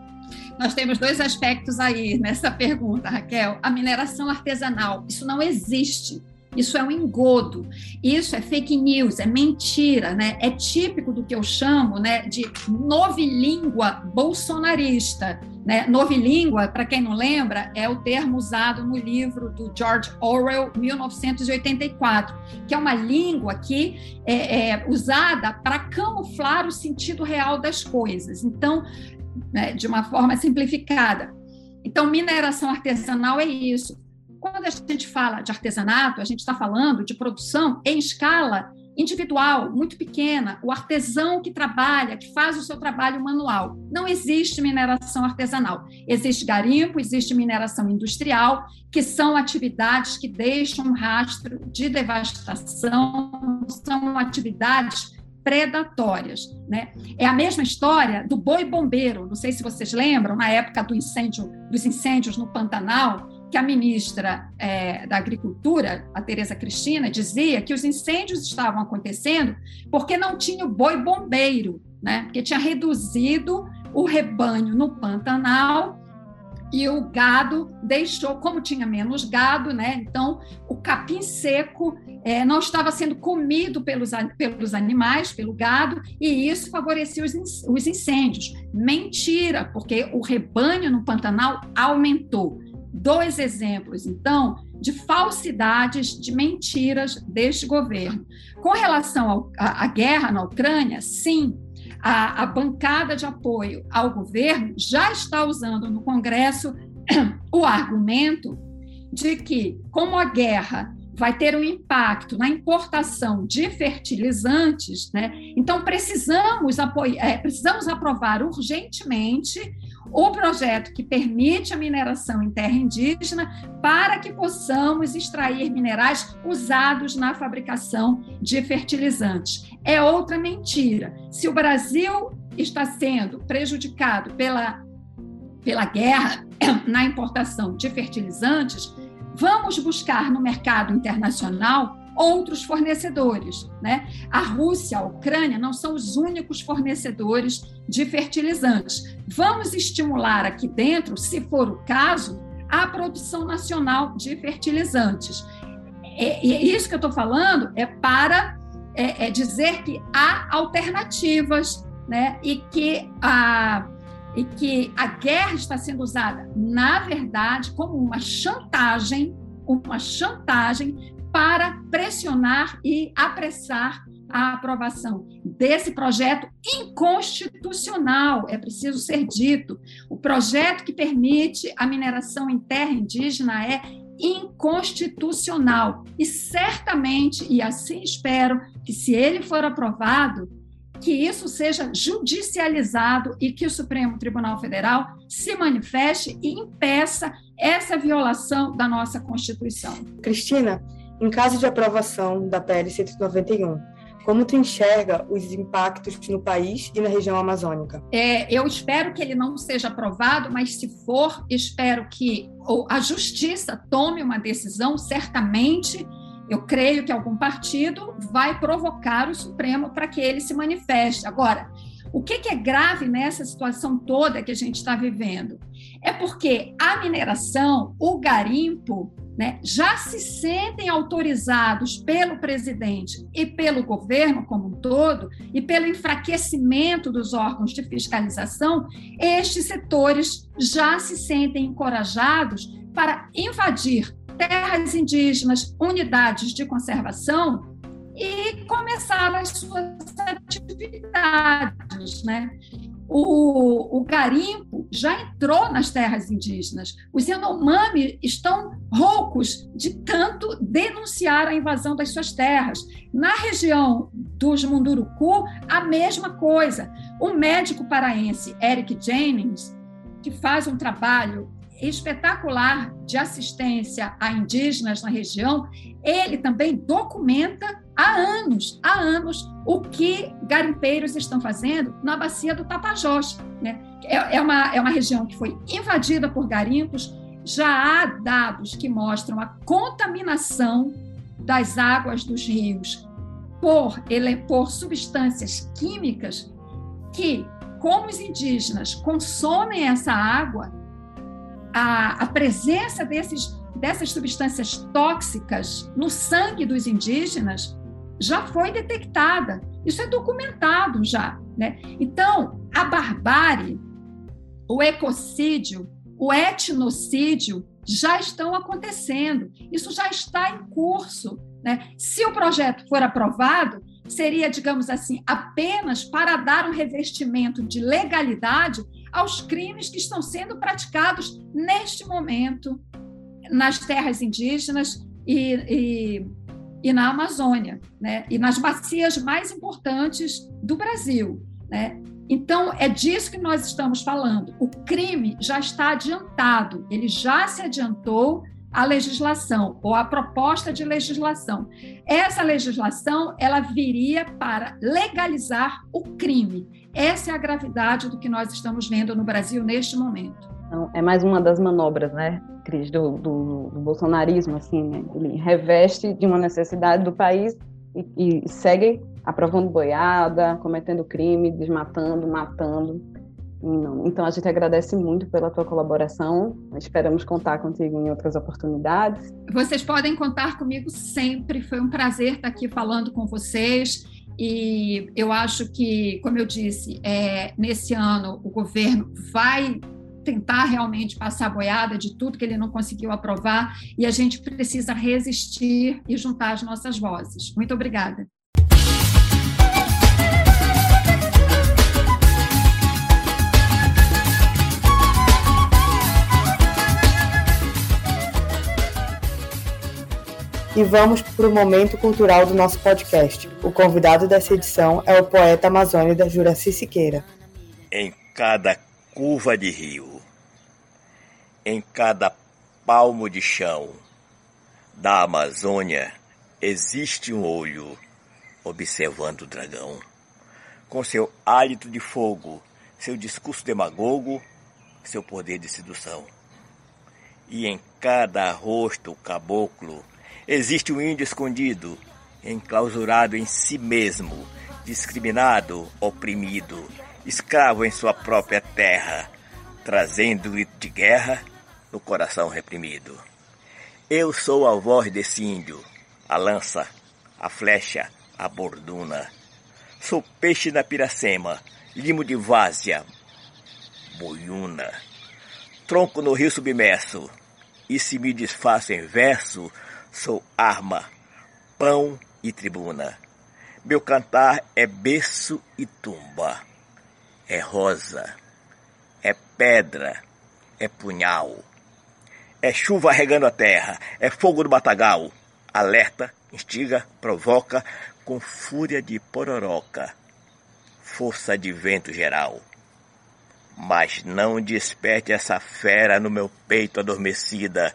Nós 0.59 0.73
temos 0.73 0.99
dois 0.99 1.19
aspectos 1.19 1.79
aí 1.79 2.19
nessa 2.19 2.51
pergunta, 2.51 3.09
Raquel. 3.09 3.57
A 3.61 3.71
mineração 3.71 4.29
artesanal, 4.29 5.03
isso 5.07 5.25
não 5.25 5.41
existe. 5.41 6.21
Isso 6.55 6.77
é 6.77 6.83
um 6.83 6.91
engodo, 6.91 7.65
isso 8.03 8.35
é 8.35 8.41
fake 8.41 8.75
news, 8.75 9.19
é 9.19 9.25
mentira, 9.25 10.13
né? 10.13 10.37
É 10.41 10.51
típico 10.51 11.13
do 11.13 11.23
que 11.23 11.33
eu 11.33 11.41
chamo 11.41 11.97
né, 11.97 12.23
de 12.27 12.43
novilíngua 12.67 14.03
bolsonarista. 14.13 15.39
Né? 15.65 15.87
Novilíngua, 15.87 16.67
para 16.67 16.85
quem 16.85 17.01
não 17.01 17.13
lembra, 17.13 17.71
é 17.73 17.87
o 17.87 18.01
termo 18.01 18.35
usado 18.35 18.83
no 18.83 18.97
livro 18.97 19.49
do 19.51 19.71
George 19.73 20.11
Orwell, 20.19 20.73
1984, 20.77 22.35
que 22.67 22.73
é 22.73 22.77
uma 22.77 22.95
língua 22.95 23.55
que 23.55 24.19
é, 24.25 24.71
é 24.71 24.85
usada 24.89 25.53
para 25.53 25.79
camuflar 25.79 26.67
o 26.67 26.71
sentido 26.71 27.23
real 27.23 27.61
das 27.61 27.81
coisas. 27.81 28.43
Então, 28.43 28.83
né, 29.53 29.71
de 29.71 29.87
uma 29.87 30.03
forma 30.03 30.35
simplificada. 30.35 31.33
Então, 31.85 32.07
mineração 32.07 32.69
artesanal 32.69 33.39
é 33.39 33.45
isso 33.45 34.01
quando 34.41 34.65
a 34.65 34.69
gente 34.71 35.07
fala 35.07 35.41
de 35.41 35.51
artesanato, 35.51 36.19
a 36.19 36.25
gente 36.25 36.39
está 36.39 36.55
falando 36.55 37.05
de 37.05 37.13
produção 37.13 37.79
em 37.85 37.99
escala 37.99 38.73
individual, 38.97 39.71
muito 39.71 39.95
pequena, 39.95 40.59
o 40.63 40.71
artesão 40.71 41.41
que 41.41 41.51
trabalha, 41.51 42.17
que 42.17 42.33
faz 42.33 42.57
o 42.57 42.63
seu 42.63 42.77
trabalho 42.77 43.23
manual. 43.23 43.77
Não 43.91 44.07
existe 44.07 44.61
mineração 44.61 45.23
artesanal. 45.23 45.85
Existe 46.07 46.43
garimpo, 46.43 46.99
existe 46.99 47.33
mineração 47.33 47.89
industrial, 47.89 48.65
que 48.91 49.03
são 49.03 49.37
atividades 49.37 50.17
que 50.17 50.27
deixam 50.27 50.87
um 50.87 50.93
rastro 50.93 51.59
de 51.67 51.87
devastação, 51.87 53.63
são 53.69 54.17
atividades 54.17 55.15
predatórias, 55.43 56.53
né? 56.67 56.91
É 57.17 57.25
a 57.25 57.33
mesma 57.33 57.63
história 57.63 58.27
do 58.27 58.35
boi 58.35 58.65
bombeiro. 58.65 59.25
Não 59.25 59.35
sei 59.35 59.51
se 59.51 59.63
vocês 59.63 59.93
lembram, 59.93 60.35
na 60.35 60.49
época 60.49 60.83
do 60.83 60.93
incêndio, 60.93 61.51
dos 61.71 61.85
incêndios 61.85 62.37
no 62.37 62.47
Pantanal, 62.47 63.40
que 63.51 63.57
a 63.57 63.61
ministra 63.61 64.49
é, 64.57 65.05
da 65.05 65.17
Agricultura, 65.17 66.09
a 66.13 66.21
Tereza 66.21 66.55
Cristina, 66.55 67.11
dizia 67.11 67.61
que 67.61 67.73
os 67.73 67.83
incêndios 67.83 68.47
estavam 68.47 68.81
acontecendo 68.81 69.55
porque 69.91 70.17
não 70.17 70.37
tinha 70.37 70.65
o 70.65 70.69
boi 70.69 70.97
bombeiro, 70.97 71.81
né? 72.01 72.23
porque 72.23 72.41
tinha 72.41 72.57
reduzido 72.57 73.65
o 73.93 74.05
rebanho 74.05 74.73
no 74.73 74.95
Pantanal 74.95 75.99
e 76.73 76.87
o 76.87 77.09
gado 77.09 77.67
deixou, 77.83 78.35
como 78.37 78.61
tinha 78.61 78.85
menos 78.85 79.25
gado, 79.25 79.73
né? 79.73 79.95
Então 80.07 80.39
o 80.69 80.77
capim 80.77 81.21
seco 81.21 81.97
é, 82.23 82.45
não 82.45 82.59
estava 82.59 82.91
sendo 82.91 83.15
comido 83.15 83.81
pelos, 83.81 84.11
pelos 84.37 84.73
animais, 84.73 85.33
pelo 85.33 85.53
gado, 85.53 86.01
e 86.19 86.49
isso 86.49 86.71
favorecia 86.71 87.25
os, 87.25 87.33
os 87.67 87.87
incêndios. 87.87 88.53
Mentira, 88.73 89.65
porque 89.65 90.09
o 90.13 90.21
rebanho 90.21 90.89
no 90.89 91.03
Pantanal 91.03 91.59
aumentou 91.75 92.61
dois 92.93 93.39
exemplos, 93.39 94.05
então, 94.05 94.63
de 94.79 94.91
falsidades, 94.91 96.19
de 96.19 96.33
mentiras 96.33 97.15
deste 97.27 97.65
governo. 97.65 98.25
Com 98.61 98.71
relação 98.71 99.51
à 99.57 99.87
guerra 99.87 100.31
na 100.31 100.43
Ucrânia, 100.43 101.01
sim, 101.01 101.57
a, 102.01 102.43
a, 102.43 102.45
bancada 102.45 103.15
de 103.15 103.25
apoio 103.25 103.85
ao 103.91 104.13
governo 104.13 104.73
já 104.77 105.11
está 105.11 105.45
usando 105.45 105.89
no 105.89 106.01
Congresso 106.01 106.75
o 107.51 107.63
argumento 107.63 108.57
de 109.11 109.35
que, 109.35 109.79
como 109.91 110.17
a 110.17 110.25
guerra 110.25 110.95
vai 111.13 111.37
ter 111.37 111.55
um 111.55 111.63
impacto 111.63 112.37
na 112.37 112.47
importação 112.47 113.45
de 113.45 113.69
fertilizantes, 113.69 115.11
né? 115.13 115.31
então 115.55 115.83
precisamos, 115.83 116.79
apoiar, 116.79 117.23
é, 117.23 117.37
precisamos 117.37 117.87
aprovar 117.87 118.41
urgentemente 118.41 119.59
o 120.11 120.31
projeto 120.31 120.93
que 120.93 121.03
permite 121.03 121.73
a 121.73 121.77
mineração 121.77 122.41
em 122.41 122.49
terra 122.49 122.73
indígena 122.73 123.51
para 123.81 124.19
que 124.19 124.33
possamos 124.33 125.15
extrair 125.15 125.69
minerais 125.69 126.35
usados 126.45 127.15
na 127.15 127.33
fabricação 127.33 128.21
de 128.41 128.61
fertilizantes. 128.61 129.69
É 129.83 130.01
outra 130.01 130.37
mentira. 130.37 131.13
Se 131.29 131.47
o 131.47 131.53
Brasil 131.53 132.31
está 132.57 132.85
sendo 132.85 133.39
prejudicado 133.39 134.33
pela, 134.35 134.83
pela 135.63 135.85
guerra 135.85 136.45
na 136.87 137.03
importação 137.03 137.75
de 137.75 137.89
fertilizantes, 137.89 138.93
vamos 139.35 139.79
buscar 139.79 140.29
no 140.29 140.41
mercado 140.41 140.93
internacional 140.93 142.00
outros 142.21 142.63
fornecedores. 142.63 143.69
Né? 143.81 144.07
A 144.29 144.41
Rússia, 144.41 144.99
a 144.99 145.03
Ucrânia 145.03 145.57
não 145.57 145.73
são 145.73 145.95
os 145.95 146.15
únicos 146.15 146.61
fornecedores 146.61 147.61
de 147.87 148.05
fertilizantes. 148.05 149.17
Vamos 149.27 149.73
estimular 149.73 150.45
aqui 150.45 150.67
dentro, 150.67 151.17
se 151.17 151.41
for 151.41 151.69
o 151.69 151.77
caso, 151.85 152.39
a 152.69 152.87
produção 152.87 153.45
nacional 153.45 154.15
de 154.15 154.35
fertilizantes. 154.37 155.45
E, 156.17 156.73
isso 156.73 156.87
que 156.87 156.95
eu 156.95 156.97
estou 156.97 157.11
falando 157.11 157.71
é 157.75 157.85
para 157.85 158.57
é, 158.95 159.27
é 159.27 159.31
dizer 159.31 159.83
que 159.83 160.01
há 160.13 160.47
alternativas 160.55 161.85
né? 162.07 162.39
e, 162.43 162.57
que 162.71 163.09
a, 163.21 163.87
e 164.35 164.43
que 164.43 164.93
a 164.97 165.07
guerra 165.07 165.53
está 165.53 165.77
sendo 165.77 166.03
usada, 166.03 166.49
na 166.55 166.99
verdade, 166.99 167.71
como 167.71 167.97
uma 167.97 168.19
chantagem 168.19 169.35
uma 169.65 169.99
chantagem 169.99 171.13
para 171.31 171.81
pressionar 171.89 172.79
e 172.83 173.11
apressar 173.15 174.03
a 174.29 174.53
aprovação 174.53 175.27
desse 175.43 175.91
projeto 175.91 176.47
inconstitucional, 176.65 178.45
é 178.49 178.57
preciso 178.57 178.97
ser 178.99 179.25
dito. 179.27 179.79
O 180.09 180.17
projeto 180.17 180.83
que 180.83 180.93
permite 180.93 181.73
a 181.77 181.85
mineração 181.85 182.49
em 182.49 182.59
terra 182.59 182.91
indígena 182.91 183.65
é 183.65 183.81
inconstitucional 184.19 186.05
e 186.17 186.25
certamente, 186.25 187.45
e 187.49 187.61
assim 187.61 188.01
espero, 188.01 188.61
que 188.85 188.93
se 188.93 189.13
ele 189.13 189.41
for 189.41 189.63
aprovado, 189.63 190.49
que 191.01 191.11
isso 191.11 191.47
seja 191.47 191.91
judicializado 191.93 193.35
e 193.41 193.51
que 193.51 193.65
o 193.65 193.71
Supremo 193.71 194.19
Tribunal 194.19 194.59
Federal 194.59 195.17
se 195.27 195.55
manifeste 195.55 196.37
e 196.43 196.51
impeça 196.51 197.33
essa 197.57 197.97
violação 197.97 198.77
da 198.77 198.87
nossa 198.87 199.19
Constituição. 199.19 199.95
Cristina, 200.21 200.81
em 201.21 201.29
caso 201.29 201.57
de 201.59 201.65
aprovação 201.65 202.49
da 202.49 202.59
PL 202.59 202.89
191, 202.89 203.79
como 204.25 204.45
tu 204.45 204.55
enxerga 204.55 205.25
os 205.29 205.51
impactos 205.51 206.19
no 206.27 206.41
país 206.41 206.91
e 206.95 207.01
na 207.01 207.09
região 207.09 207.37
amazônica? 207.37 208.03
É, 208.11 208.51
eu 208.53 208.65
espero 208.67 209.13
que 209.13 209.21
ele 209.21 209.35
não 209.35 209.57
seja 209.57 209.87
aprovado, 209.87 210.51
mas 210.51 210.75
se 210.75 210.89
for, 211.05 211.45
espero 211.49 212.07
que 212.09 212.49
a 212.89 212.99
justiça 212.99 213.79
tome 213.89 214.21
uma 214.21 214.37
decisão, 214.37 214.97
certamente. 214.97 216.07
Eu 216.49 216.63
creio 216.63 217.05
que 217.05 217.11
algum 217.11 217.37
partido 217.37 218.13
vai 218.31 218.59
provocar 218.59 219.29
o 219.29 219.35
Supremo 219.35 219.91
para 219.91 220.07
que 220.07 220.19
ele 220.19 220.41
se 220.41 220.53
manifeste. 220.53 221.25
Agora, 221.25 221.71
o 222.13 222.21
que, 222.21 222.47
é 222.49 222.55
grave 222.55 223.07
nessa 223.07 223.45
situação 223.45 223.97
toda 223.97 224.43
que 224.43 224.51
a 224.51 224.55
gente 224.55 224.75
está 224.75 224.95
vivendo? 224.95 225.59
É 226.03 226.11
porque 226.11 226.75
a 226.79 226.97
mineração, 226.97 227.95
o 227.99 228.19
garimpo, 228.19 229.13
né, 229.37 229.59
já 229.63 229.95
se 229.97 230.19
sentem 230.19 230.89
autorizados 230.89 231.97
pelo 231.97 232.39
presidente 232.39 233.25
e 233.33 233.45
pelo 233.45 233.83
governo 233.83 234.45
como 234.45 234.67
um 234.67 234.71
todo, 234.71 235.29
e 235.53 235.61
pelo 235.61 235.87
enfraquecimento 235.87 237.11
dos 237.11 237.33
órgãos 237.33 237.71
de 237.71 237.83
fiscalização, 237.83 238.87
estes 239.19 239.65
setores 239.65 240.49
já 240.59 240.99
se 240.99 241.17
sentem 241.17 241.65
encorajados 241.65 242.67
para 242.93 243.29
invadir 243.33 244.15
terras 244.37 244.95
indígenas, 244.95 245.75
unidades 245.79 246.53
de 246.53 246.65
conservação 246.65 247.77
e 248.15 248.65
começar 248.65 249.33
as 249.35 249.49
suas 249.49 250.15
atividades, 250.17 252.23
né? 252.23 252.49
O, 253.13 253.97
o, 253.97 254.05
garimpo 254.05 254.87
já 254.89 255.21
entrou 255.21 255.69
nas 255.69 255.89
terras 255.89 256.31
indígenas. 256.31 256.95
Os 257.11 257.27
Yanomami 257.27 258.17
estão 258.23 258.79
roucos 258.89 259.69
de 259.75 259.95
tanto 259.95 260.57
denunciar 260.61 261.49
a 261.49 261.53
invasão 261.53 261.93
das 261.93 262.13
suas 262.13 262.31
terras. 262.31 262.79
Na 263.13 263.35
região 263.35 264.09
dos 264.13 264.63
Munduruku, 264.63 265.43
a 265.67 265.83
mesma 265.83 266.29
coisa. 266.29 266.89
O 267.19 267.33
médico 267.33 267.83
paraense 267.83 268.55
Eric 268.61 268.97
Jennings, 268.97 269.75
que 270.23 270.31
faz 270.31 270.65
um 270.65 270.77
trabalho 270.77 271.51
espetacular 271.81 272.93
de 273.05 273.17
assistência 273.17 274.15
a 274.21 274.31
indígenas 274.31 275.01
na 275.01 275.09
região, 275.09 275.67
ele 276.01 276.37
também 276.37 276.77
documenta 276.77 277.80
há 277.95 278.15
anos, 278.15 278.79
há 278.83 278.99
anos, 278.99 279.49
o 279.65 279.81
que 279.81 280.33
garimpeiros 280.43 281.15
estão 281.15 281.39
fazendo 281.39 281.95
na 282.03 282.17
bacia 282.17 282.55
do 282.55 282.65
Tapajós. 282.65 283.37
Né? 283.61 283.79
É, 284.03 284.37
é, 284.37 284.41
uma, 284.41 284.75
é 284.75 284.81
uma 284.81 284.89
região 284.89 285.25
que 285.25 285.37
foi 285.37 285.57
invadida 285.67 286.29
por 286.29 286.47
garimpos, 286.47 287.13
já 287.43 287.67
há 287.67 288.05
dados 288.05 288.75
que 288.75 288.87
mostram 288.87 289.39
a 289.39 289.47
contaminação 289.65 290.93
das 291.39 291.77
águas 291.77 292.23
dos 292.23 292.45
rios 292.45 293.07
por, 293.59 293.99
por 294.47 294.69
substâncias 294.69 295.71
químicas 295.77 296.51
que, 297.13 297.45
como 297.79 298.07
os 298.07 298.19
indígenas 298.19 298.95
consomem 298.95 299.87
essa 299.87 300.13
água, 300.13 300.71
a, 301.73 302.23
a 302.23 302.25
presença 302.27 303.05
desses 303.05 303.59
dessas 303.75 304.11
substâncias 304.11 304.77
tóxicas 304.93 305.91
no 305.95 306.09
sangue 306.09 306.65
dos 306.65 306.85
indígenas 306.85 307.75
já 308.21 308.45
foi 308.47 308.71
detectada. 308.71 309.61
Isso 309.85 310.01
é 310.01 310.07
documentado 310.07 311.03
já. 311.03 311.39
Né? 311.57 311.79
Então, 311.99 312.67
a 312.73 312.85
barbárie, 312.85 313.79
o 314.69 314.81
ecocídio, 314.81 315.89
o 316.17 316.31
etnocídio 316.31 317.67
já 317.85 318.19
estão 318.19 318.53
acontecendo. 318.53 319.51
Isso 319.71 319.91
já 319.91 320.07
está 320.07 320.51
em 320.51 320.69
curso. 320.69 321.39
Né? 321.63 321.91
Se 321.97 322.23
o 322.25 322.31
projeto 322.31 322.87
for 322.87 323.01
aprovado, 323.01 323.83
seria, 324.07 324.49
digamos 324.49 324.89
assim, 324.89 325.23
apenas 325.25 326.03
para 326.03 326.37
dar 326.37 326.67
um 326.67 326.71
revestimento 326.71 327.63
de 327.63 327.79
legalidade 327.79 328.83
aos 329.11 329.41
crimes 329.41 329.89
que 329.89 329.97
estão 329.97 330.21
sendo 330.21 330.57
praticados 330.57 331.39
neste 331.53 332.05
momento 332.05 332.79
nas 333.49 333.79
terras 333.79 334.21
indígenas 334.21 335.05
e, 335.27 335.53
e, 335.53 336.27
e 336.83 336.91
na 336.91 337.09
Amazônia, 337.09 337.79
né? 337.99 338.25
e 338.29 338.37
nas 338.37 338.57
bacias 338.57 339.17
mais 339.17 339.51
importantes 339.51 340.47
do 340.63 340.75
Brasil. 340.75 341.41
Né? 341.69 342.01
Então, 342.29 342.73
é 342.77 342.87
disso 342.87 343.31
que 343.31 343.37
nós 343.37 343.65
estamos 343.65 344.01
falando. 344.01 344.55
O 344.59 344.67
crime 344.67 345.37
já 345.39 345.59
está 345.59 345.91
adiantado, 345.91 346.87
ele 346.89 347.07
já 347.07 347.47
se 347.47 347.61
adiantou 347.61 348.43
à 348.71 348.85
legislação 348.85 349.79
ou 349.83 349.93
à 349.93 350.05
proposta 350.05 350.71
de 350.71 350.85
legislação. 350.85 351.67
Essa 352.05 352.41
legislação 352.41 353.35
ela 353.37 353.59
viria 353.59 354.25
para 354.25 354.77
legalizar 354.81 355.81
o 355.91 356.03
crime. 356.15 356.89
Essa 356.93 357.31
é 357.31 357.33
a 357.33 357.37
gravidade 357.37 358.09
do 358.09 358.17
que 358.17 358.29
nós 358.29 358.53
estamos 358.53 358.87
vendo 358.87 359.15
no 359.15 359.23
Brasil 359.23 359.63
neste 359.63 359.97
momento. 359.97 360.50
Então, 360.71 360.89
é 360.93 361.01
mais 361.01 361.21
uma 361.21 361.41
das 361.41 361.59
manobras, 361.59 362.13
né, 362.13 362.41
Cris, 362.63 362.89
do, 362.89 363.17
do, 363.17 363.69
do 363.73 363.79
bolsonarismo, 363.81 364.55
assim, 364.55 364.81
né? 364.81 365.03
ele 365.15 365.35
reveste 365.35 366.13
de 366.13 366.25
uma 366.25 366.37
necessidade 366.37 367.03
do 367.03 367.11
país 367.11 367.57
e, 367.93 368.41
e 368.41 368.47
segue 368.47 369.01
aprovando 369.25 369.69
boiada, 369.69 370.55
cometendo 370.61 371.03
crime, 371.03 371.51
desmatando, 371.51 372.25
matando. 372.25 373.01
Então 374.05 374.23
a 374.25 374.31
gente 374.31 374.47
agradece 374.47 374.95
muito 374.95 375.27
pela 375.27 375.49
tua 375.51 375.65
colaboração. 375.65 376.57
Esperamos 376.77 377.25
contar 377.25 377.59
contigo 377.59 377.99
em 377.99 378.09
outras 378.09 378.37
oportunidades. 378.37 379.29
Vocês 379.51 379.83
podem 379.83 380.15
contar 380.15 380.57
comigo 380.57 380.89
sempre. 380.89 381.61
Foi 381.61 381.81
um 381.81 381.89
prazer 381.89 382.35
estar 382.35 382.47
aqui 382.47 382.69
falando 382.69 383.11
com 383.11 383.27
vocês. 383.27 384.05
E 384.39 385.11
eu 385.17 385.33
acho 385.33 385.69
que, 385.69 386.19
como 386.23 386.39
eu 386.39 386.45
disse, 386.45 386.99
é, 387.03 387.53
nesse 387.57 387.93
ano 387.93 388.39
o 388.41 388.49
governo 388.49 389.11
vai 389.31 389.79
tentar 390.23 390.65
realmente 390.65 391.17
passar 391.17 391.47
a 391.47 391.49
boiada 391.49 391.97
de 391.97 392.15
tudo 392.17 392.37
que 392.37 392.45
ele 392.45 392.57
não 392.57 392.69
conseguiu 392.69 393.11
aprovar 393.11 393.75
e 393.97 394.05
a 394.05 394.11
gente 394.11 394.39
precisa 394.41 394.93
resistir 394.93 396.01
e 396.07 396.17
juntar 396.17 396.53
as 396.53 396.63
nossas 396.63 396.97
vozes. 396.97 397.53
Muito 397.55 397.73
obrigada. 397.73 398.27
E 410.73 410.83
vamos 410.83 411.21
para 411.21 411.49
o 411.49 411.53
momento 411.53 411.97
cultural 411.97 412.45
do 412.45 412.53
nosso 412.53 412.79
podcast. 412.79 413.49
O 413.61 413.73
convidado 413.73 414.25
dessa 414.25 414.53
edição 414.53 415.03
é 415.05 415.19
o 415.19 415.25
poeta 415.25 415.67
amazônida 415.67 416.29
Juraci 416.29 416.71
Siqueira. 416.71 417.25
Em 417.91 418.13
cada 418.33 418.77
curva 419.13 419.57
de 419.57 419.69
rio, 419.69 420.21
em 421.65 421.81
cada 421.81 422.33
palmo 422.85 423.29
de 423.29 423.41
chão 423.41 423.93
da 424.93 425.21
Amazônia, 425.21 426.13
existe 426.61 427.33
um 427.33 427.45
olho 427.45 427.97
observando 428.63 429.41
o 429.41 429.47
dragão. 429.47 429.99
Com 430.89 431.03
seu 431.03 431.31
hálito 431.45 431.89
de 431.89 431.99
fogo, 431.99 432.61
seu 432.99 433.15
discurso 433.15 433.63
demagogo, 433.65 434.41
seu 435.03 435.23
poder 435.23 435.57
de 435.59 435.69
sedução. 435.69 436.25
E 437.49 437.65
em 437.67 437.79
cada 437.99 438.51
rosto 438.51 439.15
caboclo 439.23 440.03
Existe 440.47 440.91
um 440.91 440.99
índio 440.99 441.23
escondido, 441.23 441.97
enclausurado 442.43 443.37
em 443.37 443.45
si 443.45 443.77
mesmo, 443.77 444.45
discriminado, 444.83 445.87
oprimido, 445.99 446.89
escravo 447.25 447.85
em 447.85 447.91
sua 447.91 448.13
própria 448.13 448.61
terra, 448.61 449.29
trazendo 449.83 450.49
o 450.49 450.51
grito 450.51 450.77
de 450.79 450.89
guerra 450.89 451.43
no 451.91 451.99
coração 451.99 452.49
reprimido. 452.49 453.17
Eu 454.09 454.33
sou 454.33 454.67
a 454.67 454.75
voz 454.75 455.11
desse 455.11 455.43
índio, 455.43 455.83
a 456.27 456.37
lança, 456.37 456.87
a 457.39 457.49
flecha, 457.49 458.09
a 458.37 458.47
borduna. 458.49 459.31
Sou 459.99 460.23
peixe 460.39 460.71
na 460.71 460.83
piracema, 460.83 461.61
limo 461.95 462.23
de 462.23 462.35
várzea, 462.35 463.05
boiuna. 464.17 464.91
Tronco 465.87 466.21
no 466.21 466.33
rio 466.33 466.49
submerso, 466.49 467.29
e 467.89 467.99
se 467.99 468.17
me 468.17 468.33
desfaço 468.33 468.93
em 468.93 469.05
verso, 469.05 469.71
sou 470.11 470.43
arma, 470.57 471.03
pão 471.77 472.19
e 472.41 472.51
tribuna. 472.51 473.17
Meu 473.83 473.99
cantar 473.99 474.63
é 474.75 474.85
berço 474.85 475.61
e 475.77 475.85
tumba, 475.85 476.61
é 477.51 477.59
rosa, 477.59 478.33
é 479.21 479.35
pedra, 479.57 480.23
é 480.79 480.87
punhal, 480.87 481.59
é 482.61 482.71
chuva 482.71 483.11
regando 483.11 483.45
a 483.45 483.51
terra, 483.51 483.99
é 484.21 484.29
fogo 484.29 484.63
do 484.63 484.69
matagal, 484.69 485.29
alerta, 485.73 486.33
instiga, 486.53 487.05
provoca 487.19 487.83
com 488.23 488.39
fúria 488.39 489.01
de 489.01 489.19
pororoca, 489.19 490.13
força 491.03 491.57
de 491.57 491.73
vento 491.73 492.13
geral. 492.13 492.61
Mas 493.75 494.23
não 494.23 494.61
desperte 494.61 495.33
essa 495.33 495.59
fera 495.59 496.21
no 496.21 496.29
meu 496.29 496.49
peito 496.69 497.01
adormecida, 497.01 497.93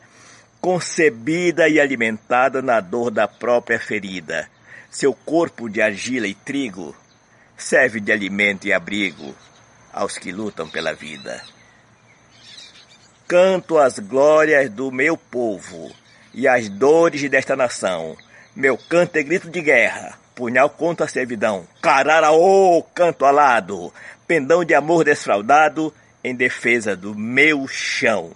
concebida 0.60 1.66
e 1.66 1.80
alimentada 1.80 2.60
na 2.60 2.78
dor 2.80 3.10
da 3.10 3.26
própria 3.26 3.80
ferida. 3.80 4.50
Seu 4.90 5.14
corpo 5.14 5.66
de 5.70 5.80
argila 5.80 6.26
e 6.26 6.34
trigo 6.34 6.94
serve 7.56 8.00
de 8.00 8.12
alimento 8.12 8.66
e 8.66 8.72
abrigo 8.72 9.34
aos 9.92 10.18
que 10.18 10.30
lutam 10.30 10.68
pela 10.68 10.94
vida. 10.94 11.42
Canto 13.26 13.78
as 13.78 13.98
glórias 13.98 14.70
do 14.70 14.92
meu 14.92 15.16
povo 15.16 15.90
e 16.32 16.46
as 16.46 16.68
dores 16.68 17.28
desta 17.28 17.56
nação. 17.56 18.16
Meu 18.54 18.76
canto 18.76 19.16
é 19.16 19.22
grito 19.22 19.50
de 19.50 19.60
guerra, 19.60 20.18
punhal 20.34 20.70
contra 20.70 21.06
a 21.06 21.08
servidão. 21.08 21.66
Cararaô, 21.80 22.82
canto 22.94 23.24
alado, 23.24 23.92
pendão 24.26 24.64
de 24.64 24.74
amor 24.74 25.04
desfraudado 25.04 25.92
em 26.22 26.34
defesa 26.34 26.94
do 26.94 27.14
meu 27.14 27.66
chão. 27.66 28.32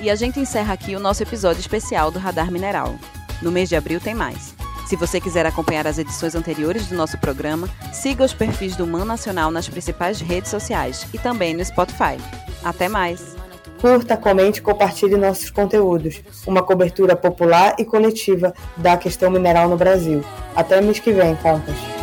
E 0.00 0.08
a 0.08 0.14
gente 0.14 0.40
encerra 0.40 0.72
aqui 0.72 0.96
o 0.96 1.00
nosso 1.00 1.22
episódio 1.22 1.60
especial 1.60 2.10
do 2.10 2.18
Radar 2.18 2.50
Mineral. 2.50 2.98
No 3.42 3.52
mês 3.52 3.68
de 3.68 3.76
abril 3.76 4.00
tem 4.00 4.14
mais. 4.14 4.59
Se 4.90 4.96
você 4.96 5.20
quiser 5.20 5.46
acompanhar 5.46 5.86
as 5.86 5.98
edições 5.98 6.34
anteriores 6.34 6.88
do 6.88 6.96
nosso 6.96 7.16
programa, 7.16 7.68
siga 7.92 8.24
os 8.24 8.34
perfis 8.34 8.74
do 8.74 8.84
Man 8.84 9.04
Nacional 9.04 9.48
nas 9.48 9.68
principais 9.68 10.20
redes 10.20 10.50
sociais 10.50 11.06
e 11.14 11.18
também 11.18 11.54
no 11.54 11.64
Spotify. 11.64 12.16
Até 12.64 12.88
mais! 12.88 13.36
Curta, 13.80 14.16
comente 14.16 14.58
e 14.58 14.62
compartilhe 14.62 15.16
nossos 15.16 15.48
conteúdos. 15.48 16.20
Uma 16.44 16.60
cobertura 16.60 17.14
popular 17.14 17.76
e 17.78 17.84
coletiva 17.84 18.52
da 18.76 18.96
questão 18.96 19.30
mineral 19.30 19.68
no 19.68 19.76
Brasil. 19.76 20.24
Até 20.56 20.80
mês 20.80 20.98
que 20.98 21.12
vem, 21.12 21.36
contas. 21.36 21.99